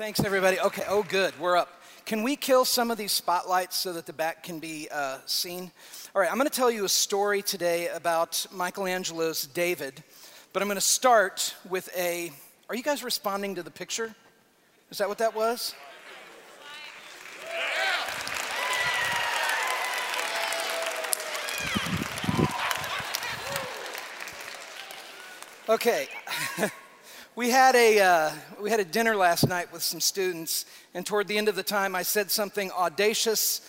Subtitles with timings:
[0.00, 0.58] Thanks, everybody.
[0.58, 1.68] Okay, oh, good, we're up.
[2.06, 5.70] Can we kill some of these spotlights so that the back can be uh, seen?
[6.14, 10.02] All right, I'm going to tell you a story today about Michelangelo's David,
[10.54, 12.32] but I'm going to start with a.
[12.70, 14.14] Are you guys responding to the picture?
[14.90, 15.74] Is that what that was?
[25.68, 26.08] Okay.
[27.36, 31.28] we had a uh, we had a dinner last night with some students, and toward
[31.28, 33.60] the end of the time, I said something audacious,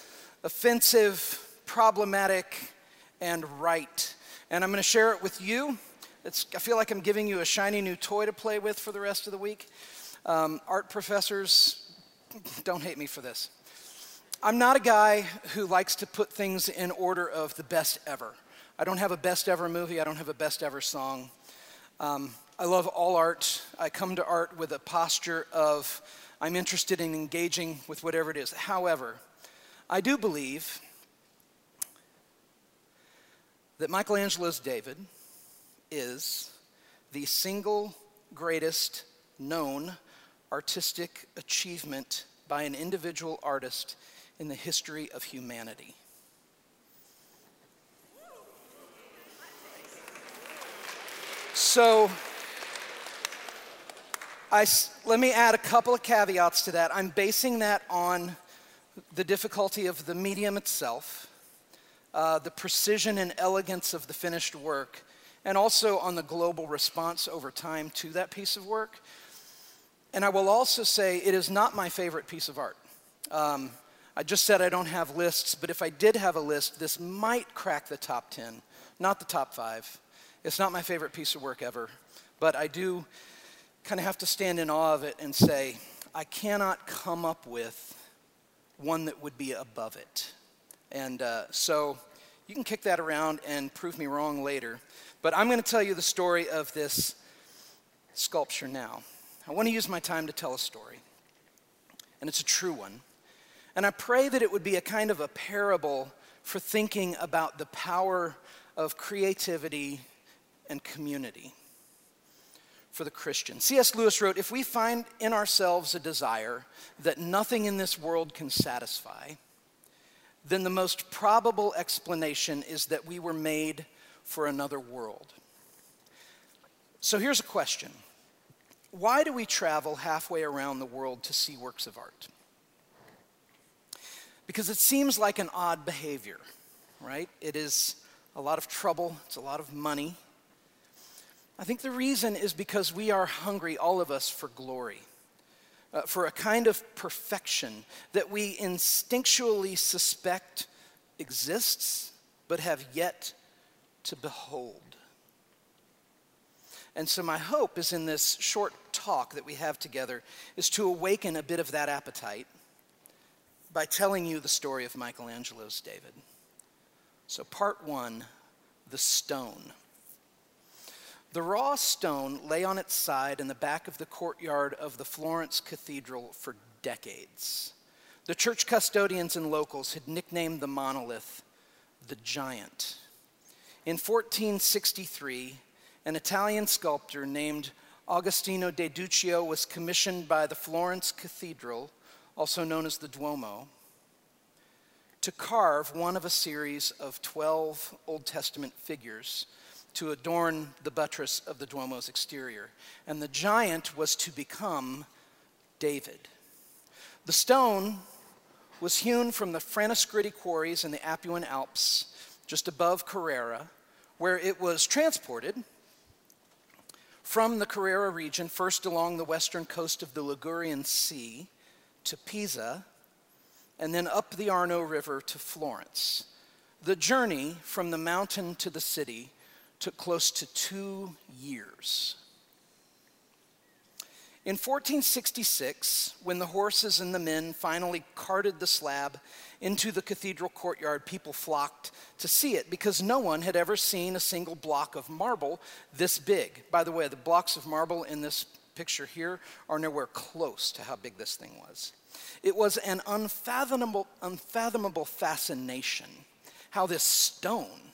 [0.43, 2.73] offensive, problematic,
[3.21, 4.15] and right.
[4.49, 5.77] And I'm going to share it with you.
[6.25, 8.91] It's, I feel like I'm giving you a shiny new toy to play with for
[8.91, 9.67] the rest of the week.
[10.25, 11.91] Um, art professors,
[12.63, 13.49] don't hate me for this.
[14.43, 15.21] I'm not a guy
[15.53, 18.33] who likes to put things in order of the best ever.
[18.77, 20.01] I don't have a best ever movie.
[20.01, 21.29] I don't have a best ever song.
[21.99, 23.59] Um, I love all art.
[23.79, 25.99] I come to art with a posture of
[26.39, 28.53] I'm interested in engaging with whatever it is.
[28.53, 29.15] However,
[29.89, 30.79] I do believe
[33.79, 34.97] that Michelangelo's David
[35.89, 36.51] is
[37.13, 37.95] the single
[38.35, 39.05] greatest
[39.39, 39.93] known
[40.51, 43.95] artistic achievement by an individual artist
[44.37, 45.95] in the history of humanity.
[51.55, 52.11] So,
[54.53, 54.65] I,
[55.05, 56.93] let me add a couple of caveats to that.
[56.93, 58.35] I'm basing that on
[59.15, 61.29] the difficulty of the medium itself,
[62.13, 65.05] uh, the precision and elegance of the finished work,
[65.45, 68.99] and also on the global response over time to that piece of work.
[70.13, 72.75] And I will also say it is not my favorite piece of art.
[73.31, 73.71] Um,
[74.17, 76.99] I just said I don't have lists, but if I did have a list, this
[76.99, 78.61] might crack the top 10,
[78.99, 79.97] not the top five.
[80.43, 81.87] It's not my favorite piece of work ever,
[82.41, 83.05] but I do
[83.83, 85.77] kind of have to stand in awe of it and say,
[86.13, 87.97] I cannot come up with
[88.77, 90.33] one that would be above it.
[90.91, 91.97] And uh, so
[92.47, 94.79] you can kick that around and prove me wrong later.
[95.21, 97.15] But I'm going to tell you the story of this
[98.13, 99.03] sculpture now.
[99.47, 100.99] I want to use my time to tell a story,
[102.19, 103.01] and it's a true one.
[103.75, 106.11] And I pray that it would be a kind of a parable
[106.43, 108.35] for thinking about the power
[108.77, 110.01] of creativity
[110.69, 111.53] and community
[112.91, 113.59] for the Christian.
[113.59, 113.95] C.S.
[113.95, 116.65] Lewis wrote If we find in ourselves a desire
[117.03, 119.31] that nothing in this world can satisfy,
[120.45, 123.85] then the most probable explanation is that we were made
[124.23, 125.27] for another world.
[126.99, 127.91] So here's a question
[128.91, 132.27] Why do we travel halfway around the world to see works of art?
[134.47, 136.39] Because it seems like an odd behavior,
[136.99, 137.29] right?
[137.39, 137.95] It is
[138.35, 140.15] a lot of trouble, it's a lot of money,
[141.61, 144.97] I think the reason is because we are hungry, all of us, for glory,
[145.93, 150.65] uh, for a kind of perfection that we instinctually suspect
[151.19, 152.13] exists,
[152.47, 153.33] but have yet
[154.05, 154.81] to behold.
[156.95, 160.23] And so, my hope is in this short talk that we have together
[160.57, 162.47] is to awaken a bit of that appetite
[163.71, 166.13] by telling you the story of Michelangelo's David.
[167.27, 168.25] So, part one
[168.89, 169.71] the stone.
[171.33, 175.05] The raw stone lay on its side in the back of the courtyard of the
[175.05, 177.73] Florence Cathedral for decades.
[178.25, 181.41] The church custodians and locals had nicknamed the monolith
[182.07, 182.97] the Giant.
[183.85, 185.57] In 1463,
[186.05, 187.71] an Italian sculptor named
[188.09, 191.91] Agostino di Duccio was commissioned by the Florence Cathedral,
[192.35, 193.67] also known as the Duomo,
[195.21, 199.45] to carve one of a series of 12 Old Testament figures
[199.93, 202.69] to adorn the buttress of the Duomo's exterior.
[203.07, 205.05] And the giant was to become
[205.79, 206.27] David.
[207.25, 207.99] The stone
[208.79, 212.05] was hewn from the Fantiscritti quarries in the Apuan Alps,
[212.47, 213.69] just above Carrara,
[214.17, 215.63] where it was transported
[217.23, 221.47] from the Carrara region, first along the western coast of the Ligurian Sea
[222.03, 222.83] to Pisa,
[223.79, 226.25] and then up the Arno River to Florence.
[226.83, 229.29] The journey from the mountain to the city
[229.81, 232.15] took close to two years.
[234.43, 239.19] In 1466, when the horses and the men finally carted the slab
[239.59, 244.15] into the cathedral courtyard, people flocked to see it because no one had ever seen
[244.15, 245.61] a single block of marble
[245.95, 246.63] this big.
[246.71, 249.39] By the way, the blocks of marble in this picture here
[249.69, 251.93] are nowhere close to how big this thing was.
[252.41, 256.07] It was an unfathomable, unfathomable fascination
[256.71, 257.90] how this stone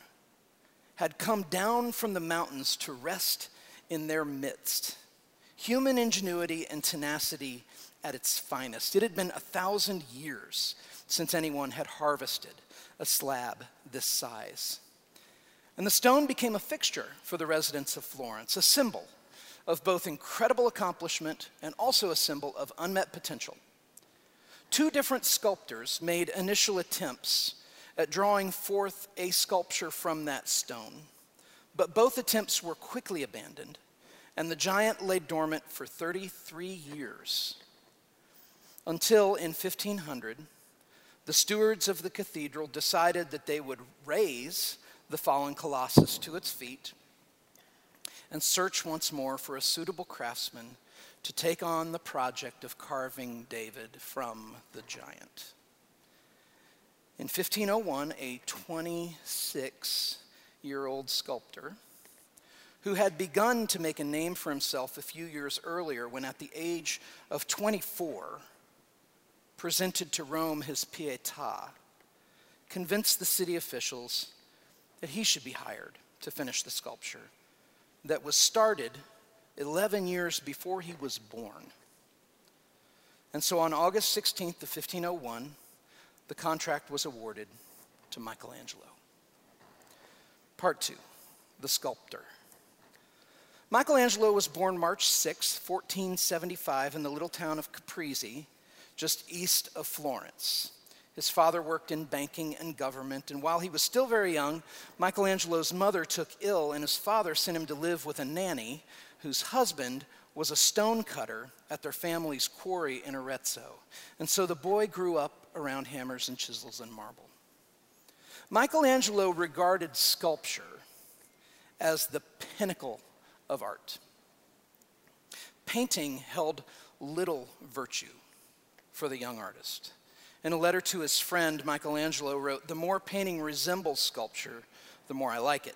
[0.97, 3.49] had come down from the mountains to rest
[3.89, 4.97] in their midst.
[5.57, 7.63] human ingenuity and tenacity
[8.03, 8.95] at its finest.
[8.95, 10.75] It had been a thousand years
[11.07, 12.53] since anyone had harvested
[12.99, 14.79] a slab this size.
[15.75, 19.07] And the stone became a fixture for the residents of Florence, a symbol
[19.65, 23.57] of both incredible accomplishment and also a symbol of unmet potential.
[24.69, 27.55] Two different sculptors made initial attempts
[27.97, 30.94] at drawing forth a sculpture from that stone,
[31.75, 33.77] but both attempts were quickly abandoned,
[34.35, 37.55] and the giant lay dormant for 33 years
[38.85, 40.38] until in 1500
[41.25, 44.77] the stewards of the cathedral decided that they would raise
[45.09, 46.93] the fallen colossus to its feet
[48.31, 50.77] and search once more for a suitable craftsman
[51.23, 55.53] to take on the project of carving David from the giant.
[57.27, 60.18] In 1501, a 26
[60.62, 61.74] year old sculptor
[62.83, 66.39] who had begun to make a name for himself a few years earlier when, at
[66.39, 68.39] the age of 24,
[69.57, 71.68] presented to Rome his Pietà,
[72.69, 74.27] convinced the city officials
[75.01, 77.27] that he should be hired to finish the sculpture
[78.06, 78.91] that was started
[79.57, 81.71] 11 years before he was born.
[83.33, 85.56] And so on August 16th of 1501,
[86.27, 87.47] the contract was awarded
[88.12, 88.85] to Michelangelo.
[90.57, 90.95] Part two,
[91.62, 92.24] the sculptor.
[93.69, 98.47] Michelangelo was born March 6, 1475, in the little town of Caprese,
[98.95, 100.71] just east of Florence.
[101.15, 104.63] His father worked in banking and government, and while he was still very young,
[105.00, 108.83] Michelangelo's mother took ill, and his father sent him to live with a nanny
[109.19, 113.79] whose husband was a stone cutter at their family's quarry in Arezzo.
[114.19, 117.27] And so the boy grew up around hammers and chisels and marble.
[118.50, 120.63] Michelangelo regarded sculpture
[121.80, 122.21] as the
[122.57, 123.01] pinnacle
[123.50, 123.98] of art.
[125.65, 126.63] Painting held
[127.00, 128.06] little virtue
[128.94, 129.92] for the young artist.
[130.44, 134.63] In a letter to his friend, Michelangelo wrote, The more painting resembles sculpture,
[135.07, 135.75] the more I like it.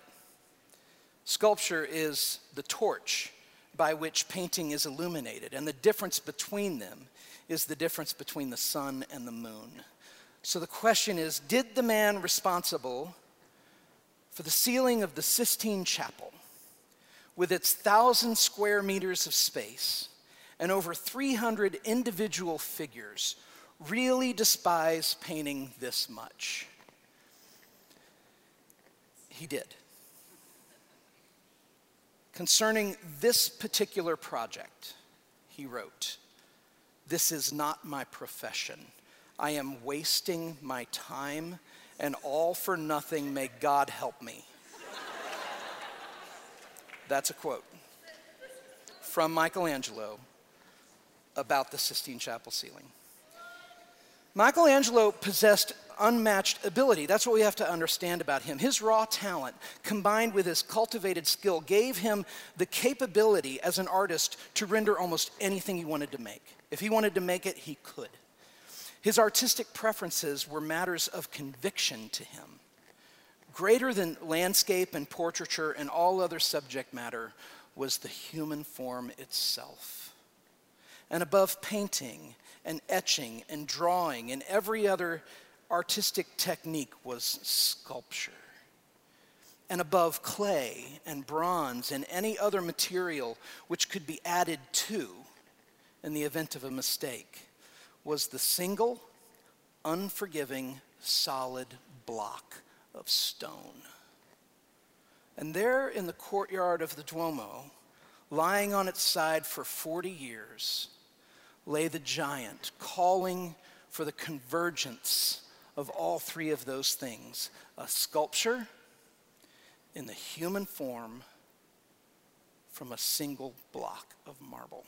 [1.24, 3.32] Sculpture is the torch
[3.76, 7.06] by which painting is illuminated, and the difference between them
[7.52, 9.82] is the difference between the sun and the moon.
[10.42, 13.14] So the question is Did the man responsible
[14.30, 16.32] for the ceiling of the Sistine Chapel,
[17.36, 20.08] with its thousand square meters of space
[20.58, 23.36] and over 300 individual figures,
[23.88, 26.66] really despise painting this much?
[29.28, 29.74] He did.
[32.32, 34.94] Concerning this particular project,
[35.48, 36.16] he wrote,
[37.12, 38.80] This is not my profession.
[39.38, 41.58] I am wasting my time,
[42.00, 43.34] and all for nothing.
[43.34, 44.46] May God help me.
[47.08, 47.66] That's a quote
[49.02, 50.20] from Michelangelo
[51.36, 52.86] about the Sistine Chapel ceiling.
[54.34, 57.06] Michelangelo possessed unmatched ability.
[57.06, 58.58] That's what we have to understand about him.
[58.58, 62.24] His raw talent, combined with his cultivated skill, gave him
[62.56, 66.42] the capability as an artist to render almost anything he wanted to make.
[66.70, 68.08] If he wanted to make it, he could.
[69.02, 72.60] His artistic preferences were matters of conviction to him.
[73.52, 77.32] Greater than landscape and portraiture and all other subject matter
[77.74, 80.14] was the human form itself.
[81.10, 82.34] And above painting
[82.64, 85.22] and etching and drawing and every other
[85.72, 88.30] artistic technique was sculpture.
[89.70, 93.38] And above clay and bronze and any other material
[93.68, 95.08] which could be added to
[96.04, 97.48] in the event of a mistake
[98.04, 99.00] was the single,
[99.82, 101.68] unforgiving, solid
[102.04, 102.62] block
[102.94, 103.82] of stone.
[105.38, 107.70] And there in the courtyard of the Duomo,
[108.30, 110.88] lying on its side for 40 years,
[111.64, 113.54] lay the giant calling
[113.88, 115.42] for the convergence
[115.76, 118.66] of all three of those things a sculpture
[119.94, 121.22] in the human form
[122.70, 124.84] from a single block of marble.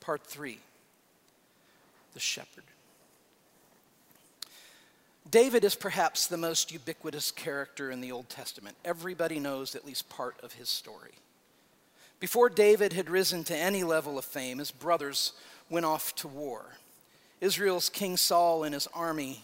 [0.00, 0.58] Part three
[2.12, 2.64] the shepherd.
[5.30, 8.76] David is perhaps the most ubiquitous character in the Old Testament.
[8.84, 11.12] Everybody knows at least part of his story.
[12.20, 15.32] Before David had risen to any level of fame, his brothers
[15.68, 16.64] went off to war.
[17.44, 19.42] Israel's King Saul and his army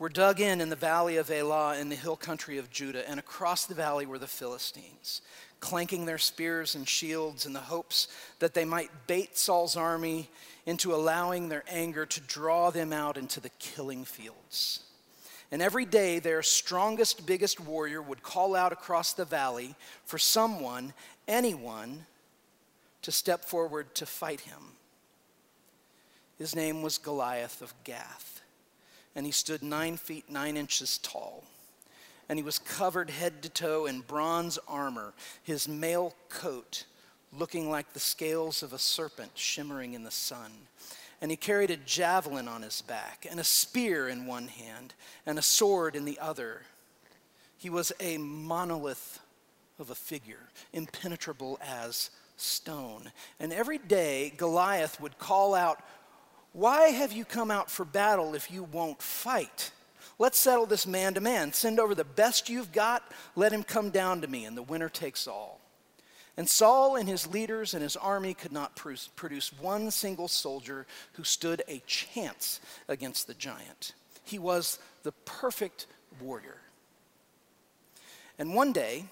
[0.00, 3.20] were dug in in the valley of Elah in the hill country of Judah, and
[3.20, 5.22] across the valley were the Philistines,
[5.60, 8.08] clanking their spears and shields in the hopes
[8.40, 10.28] that they might bait Saul's army
[10.66, 14.80] into allowing their anger to draw them out into the killing fields.
[15.52, 19.76] And every day, their strongest, biggest warrior would call out across the valley
[20.06, 20.92] for someone,
[21.28, 22.04] anyone,
[23.02, 24.72] to step forward to fight him.
[26.38, 28.40] His name was Goliath of Gath,
[29.14, 31.44] and he stood nine feet nine inches tall.
[32.28, 36.84] And he was covered head to toe in bronze armor, his mail coat
[37.36, 40.52] looking like the scales of a serpent shimmering in the sun.
[41.20, 44.94] And he carried a javelin on his back, and a spear in one hand,
[45.26, 46.62] and a sword in the other.
[47.56, 49.18] He was a monolith
[49.78, 53.10] of a figure, impenetrable as stone.
[53.40, 55.80] And every day, Goliath would call out,
[56.52, 59.70] Why have you come out for battle if you won't fight?
[60.18, 61.52] Let's settle this man to man.
[61.52, 63.02] Send over the best you've got,
[63.36, 65.60] let him come down to me, and the winner takes all.
[66.36, 71.24] And Saul and his leaders and his army could not produce one single soldier who
[71.24, 73.94] stood a chance against the giant.
[74.24, 75.86] He was the perfect
[76.20, 76.58] warrior.
[78.38, 79.06] And one day,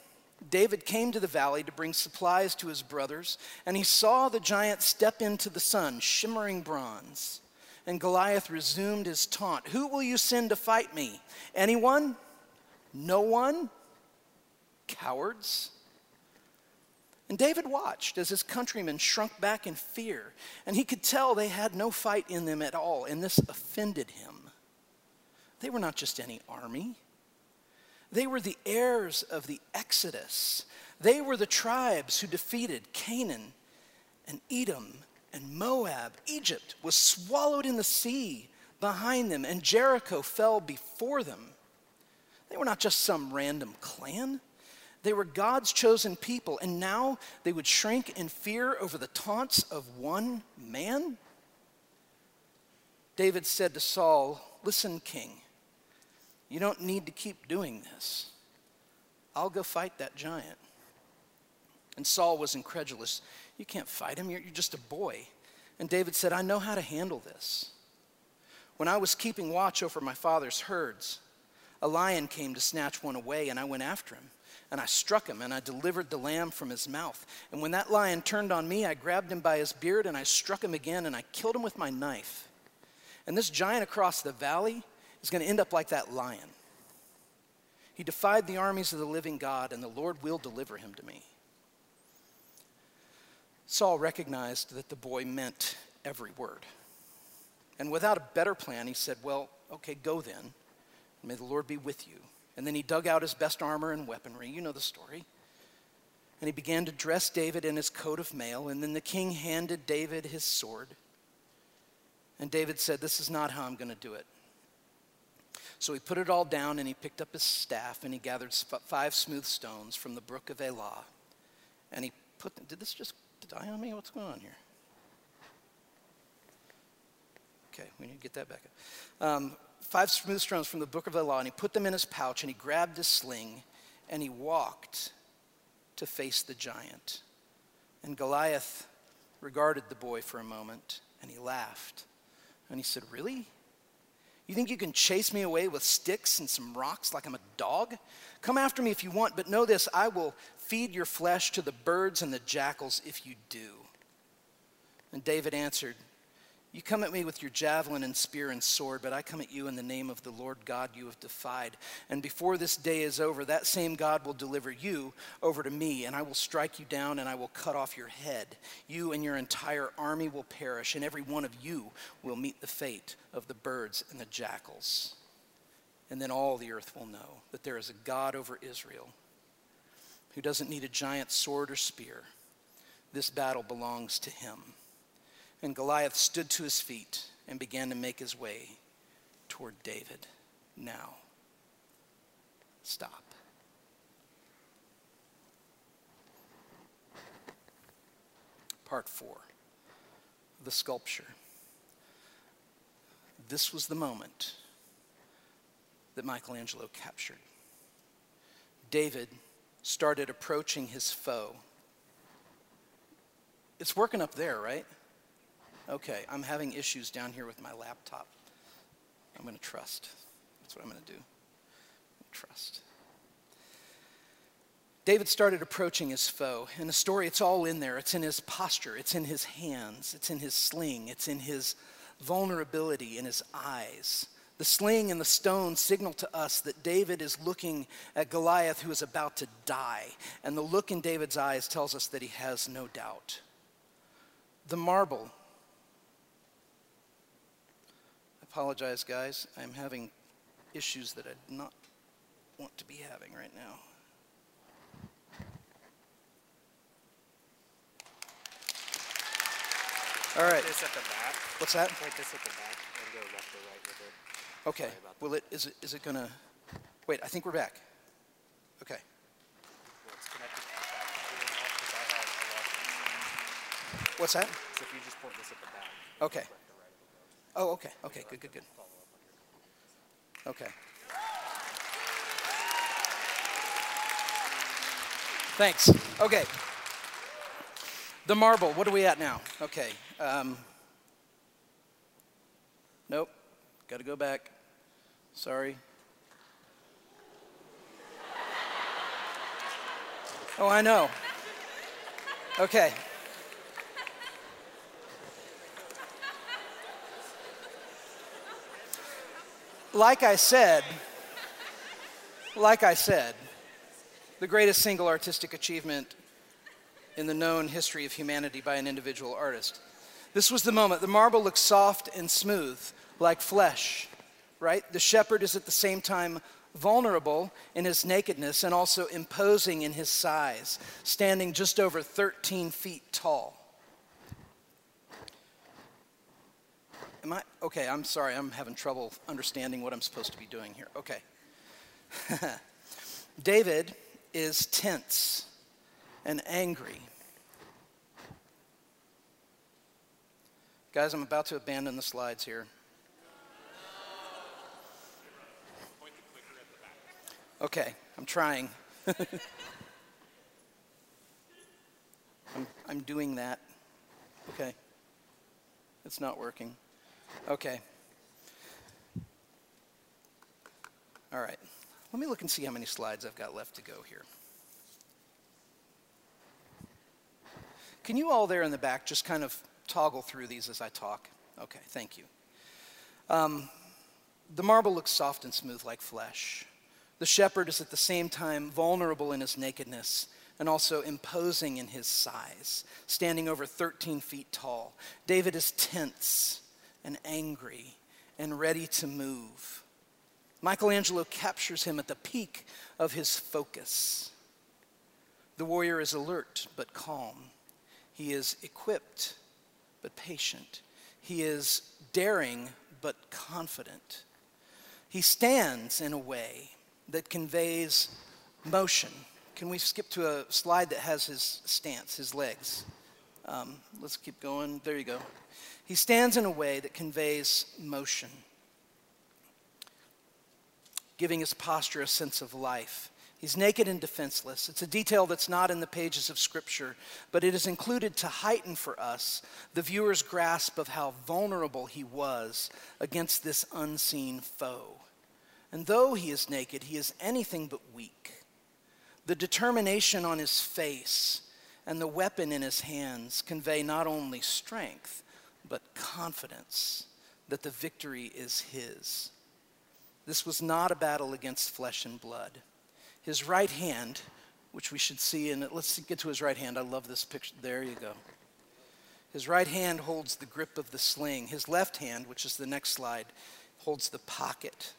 [0.50, 4.40] David came to the valley to bring supplies to his brothers, and he saw the
[4.40, 7.40] giant step into the sun, shimmering bronze.
[7.86, 11.20] And Goliath resumed his taunt Who will you send to fight me?
[11.54, 12.16] Anyone?
[12.92, 13.70] No one?
[14.86, 15.70] Cowards?
[17.28, 20.32] And David watched as his countrymen shrunk back in fear,
[20.64, 24.10] and he could tell they had no fight in them at all, and this offended
[24.10, 24.34] him.
[25.60, 26.94] They were not just any army,
[28.16, 30.64] they were the heirs of the Exodus.
[30.98, 33.52] They were the tribes who defeated Canaan
[34.26, 35.00] and Edom
[35.34, 36.12] and Moab.
[36.24, 38.48] Egypt was swallowed in the sea
[38.80, 41.48] behind them, and Jericho fell before them.
[42.48, 44.40] They were not just some random clan.
[45.02, 49.62] They were God's chosen people, and now they would shrink in fear over the taunts
[49.64, 51.18] of one man?
[53.14, 55.32] David said to Saul, Listen, king,
[56.48, 58.30] you don't need to keep doing this.
[59.34, 60.58] I'll go fight that giant.
[61.96, 63.22] And Saul was incredulous.
[63.58, 65.26] You can't fight him, you're, you're just a boy.
[65.78, 67.70] And David said, I know how to handle this.
[68.76, 71.20] When I was keeping watch over my father's herds,
[71.82, 74.30] a lion came to snatch one away, and I went after him.
[74.70, 77.24] And I struck him, and I delivered the lamb from his mouth.
[77.52, 80.24] And when that lion turned on me, I grabbed him by his beard, and I
[80.24, 82.48] struck him again, and I killed him with my knife.
[83.26, 84.82] And this giant across the valley
[85.26, 86.38] is going to end up like that lion.
[87.94, 91.04] He defied the armies of the living God, and the Lord will deliver him to
[91.04, 91.20] me.
[93.66, 96.60] Saul recognized that the boy meant every word.
[97.80, 100.52] And without a better plan, he said, Well, okay, go then.
[101.24, 102.18] May the Lord be with you.
[102.56, 104.48] And then he dug out his best armor and weaponry.
[104.48, 105.24] You know the story.
[106.40, 108.68] And he began to dress David in his coat of mail.
[108.68, 110.88] And then the king handed David his sword.
[112.38, 114.24] And David said, This is not how I'm going to do it.
[115.78, 118.52] So he put it all down and he picked up his staff and he gathered
[118.52, 121.04] five smooth stones from the brook of Elah.
[121.92, 123.14] And he put them, did this just
[123.48, 123.94] die on me?
[123.94, 124.56] What's going on here?
[127.72, 128.62] Okay, we need to get that back
[129.20, 129.26] up.
[129.26, 132.06] Um, five smooth stones from the book of Elah, and he put them in his
[132.06, 133.62] pouch, and he grabbed his sling,
[134.08, 135.12] and he walked
[135.96, 137.20] to face the giant.
[138.02, 138.86] And Goliath
[139.40, 142.04] regarded the boy for a moment, and he laughed.
[142.70, 143.46] And he said, Really?
[144.46, 147.40] You think you can chase me away with sticks and some rocks like I'm a
[147.56, 147.96] dog?
[148.42, 151.62] Come after me if you want, but know this I will feed your flesh to
[151.62, 153.70] the birds and the jackals if you do.
[155.12, 155.96] And David answered,
[156.76, 159.50] you come at me with your javelin and spear and sword, but I come at
[159.50, 161.74] you in the name of the Lord God you have defied.
[162.10, 166.04] And before this day is over, that same God will deliver you over to me,
[166.04, 168.56] and I will strike you down and I will cut off your head.
[168.88, 171.86] You and your entire army will perish, and every one of you
[172.22, 175.14] will meet the fate of the birds and the jackals.
[176.10, 179.08] And then all the earth will know that there is a God over Israel
[180.34, 182.24] who doesn't need a giant sword or spear.
[183.14, 184.58] This battle belongs to him.
[185.62, 188.70] And Goliath stood to his feet and began to make his way
[189.48, 190.26] toward David.
[190.76, 191.14] Now,
[192.82, 193.22] stop.
[198.84, 199.38] Part four
[200.64, 201.24] the sculpture.
[203.48, 204.54] This was the moment
[206.16, 207.38] that Michelangelo captured.
[208.90, 209.28] David
[209.82, 211.54] started approaching his foe.
[213.78, 214.84] It's working up there, right?
[215.88, 218.26] Okay, I'm having issues down here with my laptop.
[219.38, 220.08] I'm going to trust.
[220.62, 221.18] That's what I'm going to do.
[222.32, 222.80] Trust.
[225.04, 226.68] David started approaching his foe.
[226.78, 227.96] In the story, it's all in there.
[227.96, 231.76] It's in his posture, it's in his hands, it's in his sling, it's in his
[232.20, 234.26] vulnerability in his eyes.
[234.58, 238.90] The sling and the stone signal to us that David is looking at Goliath who
[238.90, 240.06] is about to die.
[240.42, 243.40] And the look in David's eyes tells us that he has no doubt.
[244.68, 245.30] The marble.
[248.42, 249.46] I apologize, guys.
[249.60, 250.10] I'm having
[250.72, 251.74] issues that I do not
[252.56, 253.74] want to be having right now.
[260.38, 260.62] All right.
[260.62, 261.34] This at the back.
[261.58, 261.90] What's that?
[262.00, 264.68] Point this at the back and go left or right with it.
[264.70, 264.88] Okay.
[265.20, 266.30] Will it is it is it gonna
[267.06, 267.82] wait, I think we're back.
[268.80, 268.96] Okay.
[270.06, 272.64] Well, it's connected to the back computer now because I have a lot
[274.08, 274.48] of What's that?
[274.48, 276.40] So if you just point this at the back, Okay.
[276.40, 277.20] left or right, it'll go.
[277.58, 277.90] Oh, okay.
[278.04, 278.62] Okay, good, good, good.
[280.46, 280.66] Okay.
[285.56, 285.90] Thanks.
[286.20, 286.44] Okay.
[288.26, 289.40] The marble, what are we at now?
[289.62, 289.88] Okay.
[290.20, 290.58] Um,
[293.08, 293.30] nope.
[293.88, 294.50] Got to go back.
[295.32, 295.78] Sorry.
[300.58, 301.08] Oh, I know.
[302.58, 302.92] Okay.
[309.96, 310.84] Like I said,
[312.54, 313.34] like I said,
[314.40, 316.14] the greatest single artistic achievement
[317.16, 319.80] in the known history of humanity by an individual artist.
[320.34, 321.00] This was the moment.
[321.00, 322.78] The marble looks soft and smooth,
[323.20, 324.06] like flesh,
[324.60, 324.84] right?
[324.92, 326.42] The shepherd is at the same time
[326.74, 333.02] vulnerable in his nakedness and also imposing in his size, standing just over 13 feet
[333.12, 333.55] tall.
[337.26, 337.42] Am I?
[337.60, 340.86] Okay, I'm sorry, I'm having trouble understanding what I'm supposed to be doing here.
[340.94, 341.18] Okay.
[343.42, 343.96] David
[344.32, 345.46] is tense
[346.24, 347.00] and angry.
[350.92, 352.64] Guys, I'm about to abandon the slides here.
[357.60, 358.70] Okay, I'm trying.
[362.54, 363.58] I'm, I'm doing that.
[364.50, 364.76] Okay.
[366.04, 366.76] It's not working.
[367.48, 367.80] Okay.
[371.32, 371.58] All right.
[372.12, 374.22] Let me look and see how many slides I've got left to go here.
[378.04, 379.56] Can you all there in the back just kind of
[379.88, 381.28] toggle through these as I talk?
[381.60, 382.24] Okay, thank you.
[383.28, 383.68] Um,
[384.54, 386.64] the marble looks soft and smooth like flesh.
[387.18, 391.88] The shepherd is at the same time vulnerable in his nakedness and also imposing in
[391.88, 394.94] his size, standing over 13 feet tall.
[395.26, 396.60] David is tense
[397.06, 397.94] and angry
[398.38, 399.82] and ready to move.
[400.60, 402.66] Michelangelo captures him at the peak
[402.98, 404.32] of his focus.
[405.56, 407.36] The warrior is alert but calm.
[408.12, 409.34] He is equipped
[410.02, 410.82] but patient.
[411.22, 412.68] He is daring
[413.00, 414.24] but confident.
[415.08, 416.70] He stands in a way
[417.08, 418.08] that conveys
[418.64, 419.10] motion.
[419.54, 422.84] Can we skip to a slide that has his stance, his legs?
[423.44, 424.80] Um, let's keep going.
[424.84, 425.18] There you go.
[425.86, 428.28] He stands in a way that conveys motion,
[431.16, 433.10] giving his posture a sense of life.
[433.38, 434.68] He's naked and defenseless.
[434.68, 436.96] It's a detail that's not in the pages of Scripture,
[437.30, 439.42] but it is included to heighten for us
[439.74, 442.68] the viewer's grasp of how vulnerable he was
[442.98, 445.00] against this unseen foe.
[445.70, 448.44] And though he is naked, he is anything but weak.
[449.26, 451.42] The determination on his face
[451.86, 455.22] and the weapon in his hands convey not only strength,
[455.68, 457.06] but confidence
[457.48, 459.30] that the victory is his.
[460.26, 462.58] This was not a battle against flesh and blood.
[463.22, 464.20] His right hand,
[464.72, 466.76] which we should see in it, let's get to his right hand.
[466.76, 467.54] I love this picture.
[467.62, 468.12] There you go.
[469.32, 471.48] His right hand holds the grip of the sling.
[471.48, 473.26] His left hand, which is the next slide,
[473.78, 474.92] holds the pocket.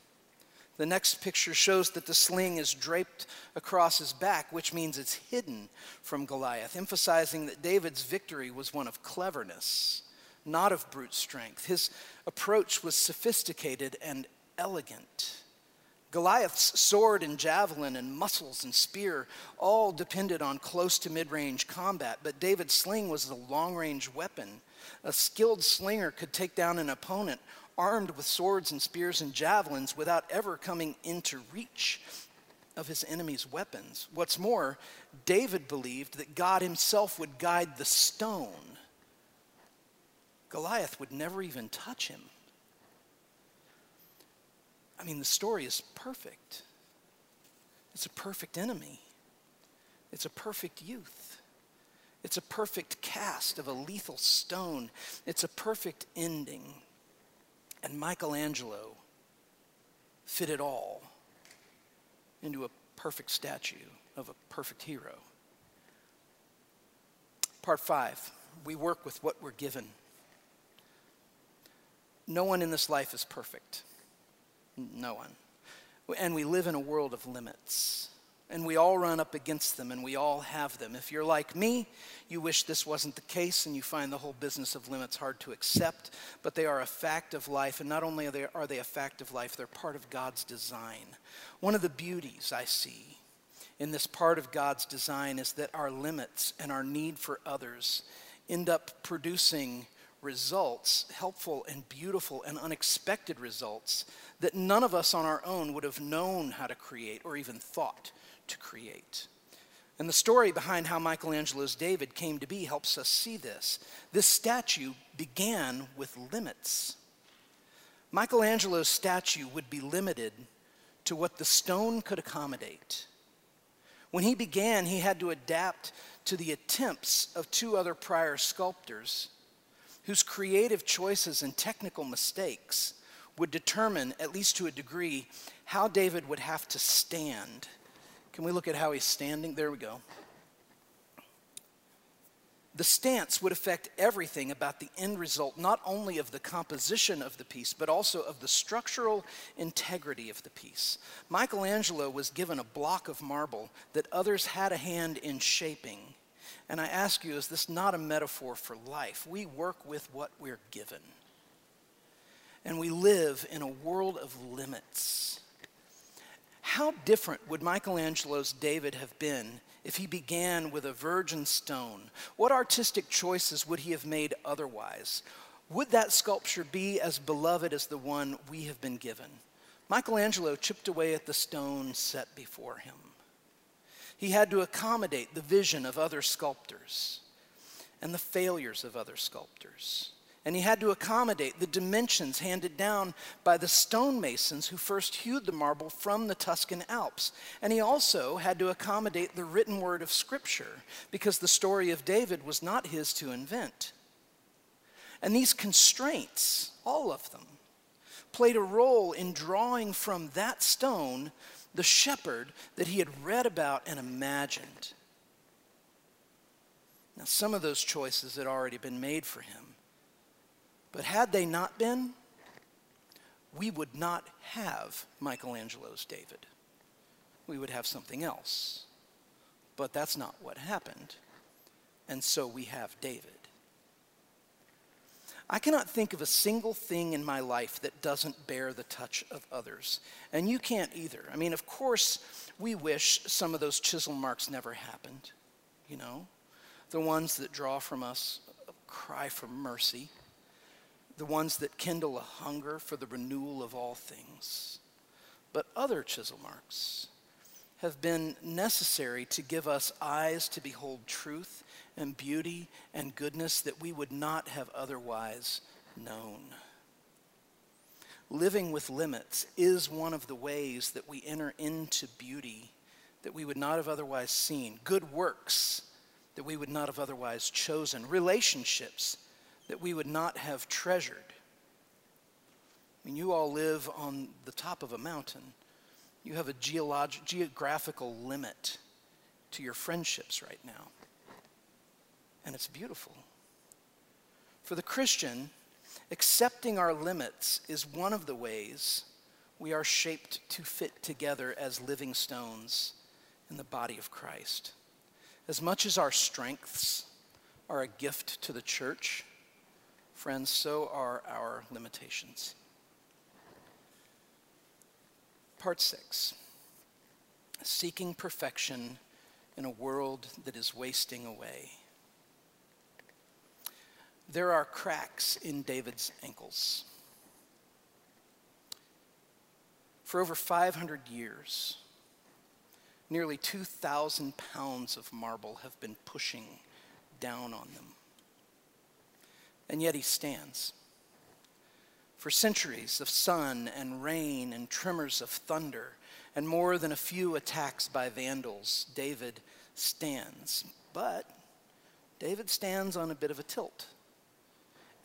[0.78, 3.26] The next picture shows that the sling is draped
[3.56, 5.70] across his back, which means it's hidden
[6.04, 10.04] from Goliath, emphasizing that David's victory was one of cleverness,
[10.48, 11.66] not of brute strength.
[11.66, 11.90] His
[12.26, 15.38] approach was sophisticated and elegant.
[16.12, 21.68] Goliath's sword and javelin and muscles and spear all depended on close to mid range
[21.68, 24.62] combat, but David's sling was a long range weapon.
[25.04, 27.42] A skilled slinger could take down an opponent
[27.78, 32.02] armed with swords and spears and javelins without ever coming into reach
[32.76, 34.08] of his enemy's weapons.
[34.14, 34.78] What's more,
[35.26, 38.78] David believed that God himself would guide the stone.
[40.50, 42.22] Goliath would never even touch him.
[45.00, 46.64] I mean, the story is perfect.
[47.94, 49.00] It's a perfect enemy.
[50.12, 51.42] It's a perfect youth.
[52.24, 54.90] It's a perfect cast of a lethal stone.
[55.26, 56.74] It's a perfect ending.
[57.84, 58.96] And Michelangelo
[60.26, 61.02] fit it all
[62.42, 63.76] into a perfect statue
[64.16, 65.16] of a perfect hero.
[67.62, 68.32] Part five
[68.66, 69.86] we work with what we're given.
[72.28, 73.84] No one in this life is perfect.
[74.76, 75.32] No one.
[76.18, 78.10] And we live in a world of limits.
[78.50, 80.96] And we all run up against them, and we all have them.
[80.96, 81.86] If you're like me,
[82.30, 85.38] you wish this wasn't the case, and you find the whole business of limits hard
[85.42, 86.12] to accept,
[86.44, 87.82] but they are a fact of life.
[87.82, 90.46] And not only are they, are they a fact of life, they're part of God's
[90.46, 91.18] design.
[91.60, 93.18] One of the beauties I see
[93.80, 98.04] in this part of God's design is that our limits and our need for others
[98.48, 99.88] end up producing
[100.28, 104.04] results, helpful and beautiful and unexpected results
[104.42, 107.56] that none of us on our own would have known how to create or even
[107.58, 108.12] thought
[108.48, 109.28] to create.
[109.98, 113.80] And the story behind how Michelangelo's David came to be helps us see this.
[114.12, 116.98] This statue began with limits.
[118.12, 120.34] Michelangelo's statue would be limited
[121.06, 123.08] to what the stone could accommodate.
[124.12, 125.94] When he began, he had to adapt
[126.26, 129.30] to the attempts of two other prior sculptors
[130.08, 132.94] whose creative choices and technical mistakes
[133.38, 135.28] would determine, at least to a degree,
[135.66, 137.68] how David would have to stand.
[138.32, 139.54] Can we look at how he's standing?
[139.54, 140.02] There we go.
[142.74, 147.38] The stance would affect everything about the end result, not only of the composition of
[147.38, 149.26] the piece, but also of the structural
[149.58, 151.00] integrity of the piece.
[151.28, 156.14] Michelangelo was given a block of marble that others had a hand in shaping.
[156.70, 159.26] And I ask you, is this not a metaphor for life?
[159.28, 161.02] We work with what we're given.
[162.66, 165.40] And we live in a world of limits.
[166.62, 172.12] How different would Michelangelo's David have been if he began with a virgin stone?
[172.36, 175.24] What artistic choices would he have made otherwise?
[175.70, 179.28] Would that sculpture be as beloved as the one we have been given?
[179.90, 182.96] Michelangelo chipped away at the stone set before him.
[184.18, 187.22] He had to accommodate the vision of other sculptors
[188.02, 190.12] and the failures of other sculptors
[190.48, 195.46] and he had to accommodate the dimensions handed down by the stonemasons who first hewed
[195.46, 197.34] the marble from the Tuscan Alps.
[197.62, 202.06] And he also had to accommodate the written word of Scripture because the story of
[202.06, 203.92] David was not his to invent.
[205.22, 207.46] And these constraints, all of them,
[208.38, 211.32] played a role in drawing from that stone
[211.74, 214.94] the shepherd that he had read about and imagined.
[217.18, 219.74] Now, some of those choices had already been made for him.
[220.92, 222.12] But had they not been,
[223.58, 226.46] we would not have Michelangelo's David.
[227.48, 228.84] We would have something else.
[229.78, 231.16] But that's not what happened.
[232.08, 233.37] And so we have David.
[235.50, 239.24] I cannot think of a single thing in my life that doesn't bear the touch
[239.32, 240.02] of others.
[240.34, 241.24] And you can't either.
[241.34, 242.20] I mean, of course,
[242.60, 245.32] we wish some of those chisel marks never happened,
[245.88, 246.28] you know,
[246.90, 250.10] the ones that draw from us a cry for mercy
[251.18, 254.80] the ones that kindle a hunger for the renewal of all things.
[255.52, 257.08] But other chisel marks
[257.78, 261.64] have been necessary to give us eyes to behold truth
[261.98, 265.62] and beauty and goodness that we would not have otherwise
[265.96, 266.40] known.
[268.30, 272.72] Living with limits is one of the ways that we enter into beauty
[273.24, 275.82] that we would not have otherwise seen, good works
[276.36, 279.18] that we would not have otherwise chosen, relationships
[279.68, 281.18] that we would not have treasured.
[283.04, 285.42] I mean, you all live on the top of a mountain.
[286.24, 288.78] You have a geolog- geographical limit
[289.52, 290.90] to your friendships right now.
[292.48, 293.14] And it's beautiful.
[294.64, 295.52] For the Christian,
[296.10, 299.04] accepting our limits is one of the ways
[299.60, 302.94] we are shaped to fit together as living stones
[303.52, 304.72] in the body of Christ.
[305.48, 307.06] As much as our strengths
[307.70, 309.24] are a gift to the church,
[310.18, 312.56] Friends, so are our limitations.
[315.60, 316.34] Part six
[317.62, 318.98] Seeking perfection
[319.58, 321.70] in a world that is wasting away.
[324.30, 326.84] There are cracks in David's ankles.
[330.04, 331.78] For over 500 years,
[333.10, 336.46] nearly 2,000 pounds of marble have been pushing
[337.20, 337.96] down on them
[339.70, 340.74] and yet he stands.
[342.18, 345.94] For centuries of sun and rain and tremors of thunder,
[346.36, 349.40] and more than a few attacks by vandals, David
[349.76, 350.64] stands.
[350.94, 351.30] But
[352.20, 353.88] David stands on a bit of a tilt,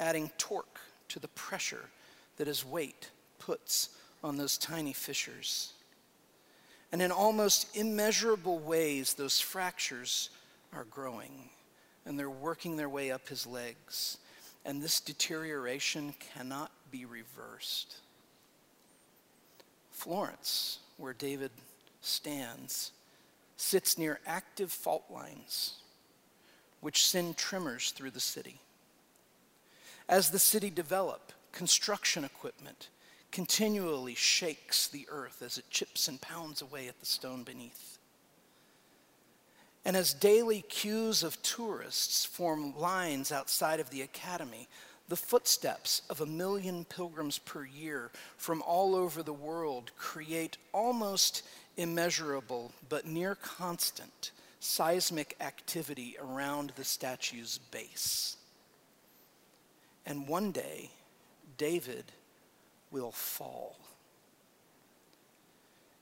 [0.01, 1.91] adding torque to the pressure
[2.37, 3.91] that his weight puts
[4.23, 5.73] on those tiny fissures.
[6.93, 10.31] And in almost immeasurable ways, those fractures
[10.73, 11.51] are growing
[12.05, 14.19] and they're working their way up his legs.
[14.65, 17.97] And this deterioration cannot be reversed.
[19.91, 21.51] Florence, where David
[22.01, 22.93] stands,
[23.57, 25.75] sits near active fault lines,
[26.81, 28.61] which send tremors through the city.
[30.13, 32.91] As the city develop, construction equipment
[33.31, 37.97] continually shakes the earth as it chips and pounds away at the stone beneath.
[39.87, 44.69] And as daily queues of tourists form lines outside of the academy,
[45.09, 51.43] the footsteps of a million pilgrims per year from all over the world create almost
[51.79, 58.37] immeasurable but near constant seismic activity around the statue's base.
[60.05, 60.91] And one day,
[61.57, 62.05] David
[62.91, 63.77] will fall.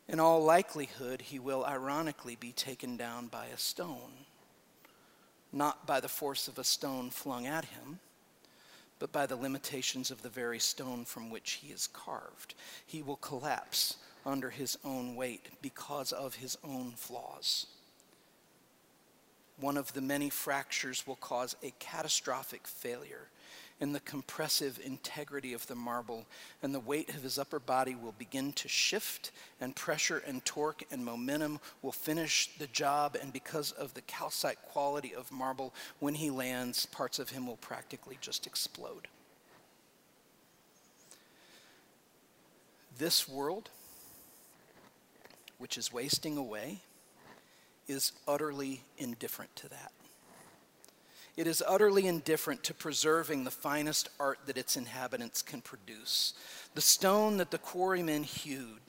[0.08, 4.26] In all likelihood, he will ironically be taken down by a stone,
[5.52, 8.00] not by the force of a stone flung at him,
[8.98, 12.54] but by the limitations of the very stone from which he is carved.
[12.84, 17.66] He will collapse under his own weight because of his own flaws.
[19.61, 23.29] One of the many fractures will cause a catastrophic failure
[23.79, 26.27] in the compressive integrity of the marble,
[26.62, 30.83] and the weight of his upper body will begin to shift, and pressure and torque
[30.90, 33.16] and momentum will finish the job.
[33.20, 37.57] And because of the calcite quality of marble, when he lands, parts of him will
[37.57, 39.09] practically just explode.
[42.99, 43.70] This world,
[45.57, 46.81] which is wasting away,
[47.90, 49.92] is utterly indifferent to that.
[51.37, 56.35] It is utterly indifferent to preserving the finest art that its inhabitants can produce.
[56.74, 58.81] The stone that the quarrymen hewed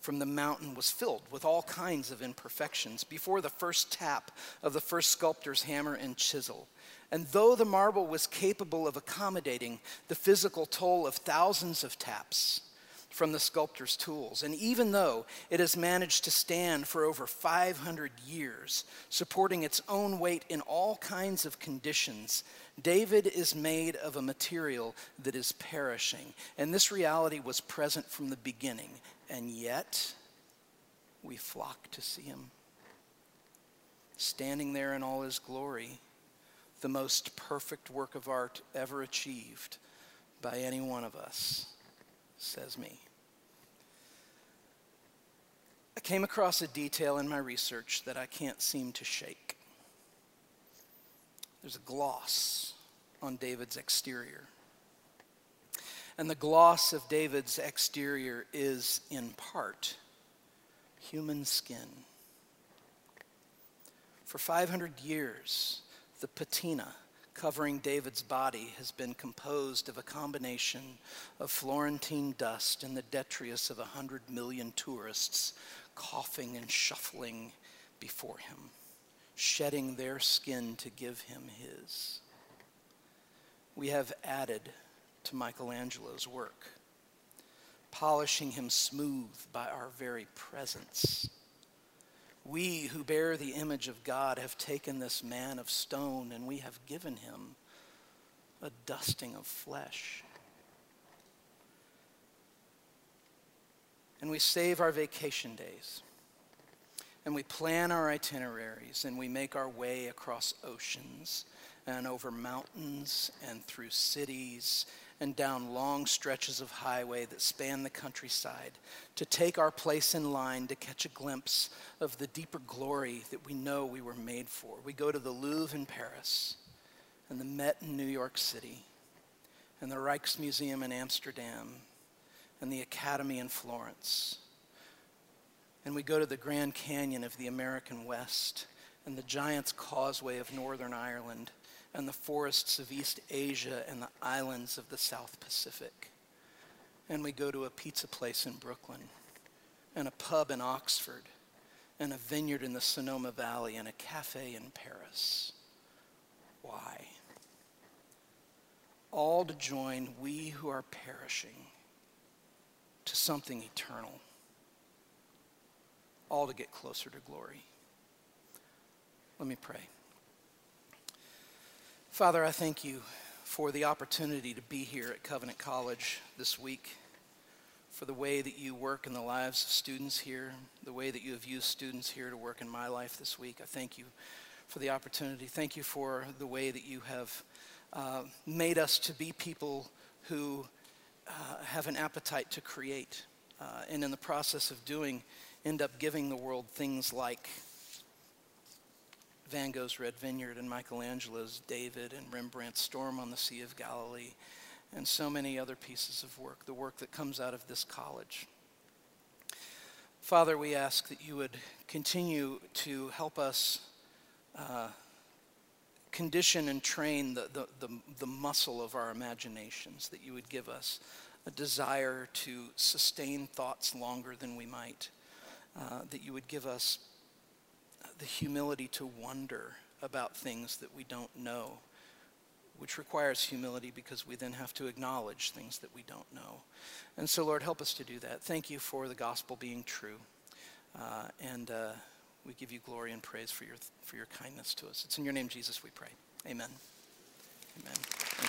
[0.00, 4.30] from the mountain was filled with all kinds of imperfections before the first tap
[4.62, 6.68] of the first sculptor's hammer and chisel.
[7.10, 12.60] And though the marble was capable of accommodating the physical toll of thousands of taps,
[13.10, 14.42] from the sculptor's tools.
[14.42, 20.18] And even though it has managed to stand for over 500 years, supporting its own
[20.18, 22.44] weight in all kinds of conditions,
[22.80, 26.34] David is made of a material that is perishing.
[26.58, 28.90] And this reality was present from the beginning.
[29.30, 30.12] And yet,
[31.22, 32.50] we flock to see him.
[34.16, 35.98] Standing there in all his glory,
[36.80, 39.78] the most perfect work of art ever achieved
[40.42, 41.66] by any one of us
[42.38, 42.98] says me.
[45.96, 49.56] I came across a detail in my research that I can't seem to shake.
[51.60, 52.72] There's a gloss
[53.20, 54.44] on David's exterior.
[56.16, 59.96] And the gloss of David's exterior is, in part,
[61.00, 61.76] human skin.
[64.24, 65.80] For 500 years,
[66.20, 66.94] the patina,
[67.38, 70.82] covering David's body has been composed of a combination
[71.38, 75.52] of Florentine dust and the detritus of a hundred million tourists
[75.94, 77.52] coughing and shuffling
[78.00, 78.56] before him,
[79.36, 82.18] shedding their skin to give him his.
[83.76, 84.62] We have added
[85.24, 86.66] to Michelangelo's work,
[87.92, 91.30] polishing him smooth by our very presence
[92.48, 96.58] we who bear the image of God have taken this man of stone and we
[96.58, 97.56] have given him
[98.62, 100.24] a dusting of flesh.
[104.22, 106.02] And we save our vacation days.
[107.26, 111.44] And we plan our itineraries and we make our way across oceans
[111.86, 114.86] and over mountains and through cities
[115.20, 118.72] and down long stretches of highway that span the countryside
[119.16, 123.44] to take our place in line to catch a glimpse of the deeper glory that
[123.44, 124.76] we know we were made for.
[124.84, 126.56] We go to the Louvre in Paris
[127.28, 128.84] and the Met in New York City
[129.80, 131.68] and the Rijksmuseum in Amsterdam
[132.60, 134.38] and the Academy in Florence.
[135.84, 138.66] And we go to the Grand Canyon of the American West
[139.06, 141.50] and the Giant's Causeway of Northern Ireland
[141.94, 146.10] and the forests of East Asia and the islands of the South Pacific.
[147.08, 149.00] And we go to a pizza place in Brooklyn,
[149.96, 151.24] and a pub in Oxford,
[151.98, 155.52] and a vineyard in the Sonoma Valley, and a cafe in Paris.
[156.62, 157.06] Why?
[159.10, 161.66] All to join we who are perishing
[163.06, 164.20] to something eternal.
[166.28, 167.64] All to get closer to glory.
[169.38, 169.80] Let me pray.
[172.18, 173.00] Father, I thank you
[173.44, 176.96] for the opportunity to be here at Covenant College this week,
[177.92, 180.52] for the way that you work in the lives of students here,
[180.82, 183.58] the way that you have used students here to work in my life this week.
[183.62, 184.04] I thank you
[184.66, 185.46] for the opportunity.
[185.46, 187.42] Thank you for the way that you have
[187.92, 189.88] uh, made us to be people
[190.22, 190.66] who
[191.28, 193.22] uh, have an appetite to create,
[193.60, 195.22] uh, and in the process of doing,
[195.64, 197.48] end up giving the world things like
[199.50, 204.32] Van Gogh's Red Vineyard and Michelangelo's David and Rembrandt's Storm on the Sea of Galilee
[204.94, 208.46] and so many other pieces of work, the work that comes out of this college.
[210.20, 211.56] Father, we ask that you would
[211.86, 213.80] continue to help us
[214.58, 214.88] uh,
[216.12, 220.68] condition and train the, the, the, the muscle of our imaginations, that you would give
[220.68, 221.00] us
[221.46, 225.08] a desire to sustain thoughts longer than we might,
[225.78, 226.98] uh, that you would give us
[228.18, 231.78] the humility to wonder about things that we don't know,
[232.78, 236.62] which requires humility because we then have to acknowledge things that we don't know.
[237.16, 238.40] And so, Lord, help us to do that.
[238.42, 240.18] Thank you for the gospel being true.
[240.98, 241.90] Uh, and uh,
[242.46, 245.04] we give you glory and praise for your, for your kindness to us.
[245.04, 246.08] It's in your name, Jesus, we pray.
[246.46, 246.70] Amen.
[247.80, 248.47] Amen.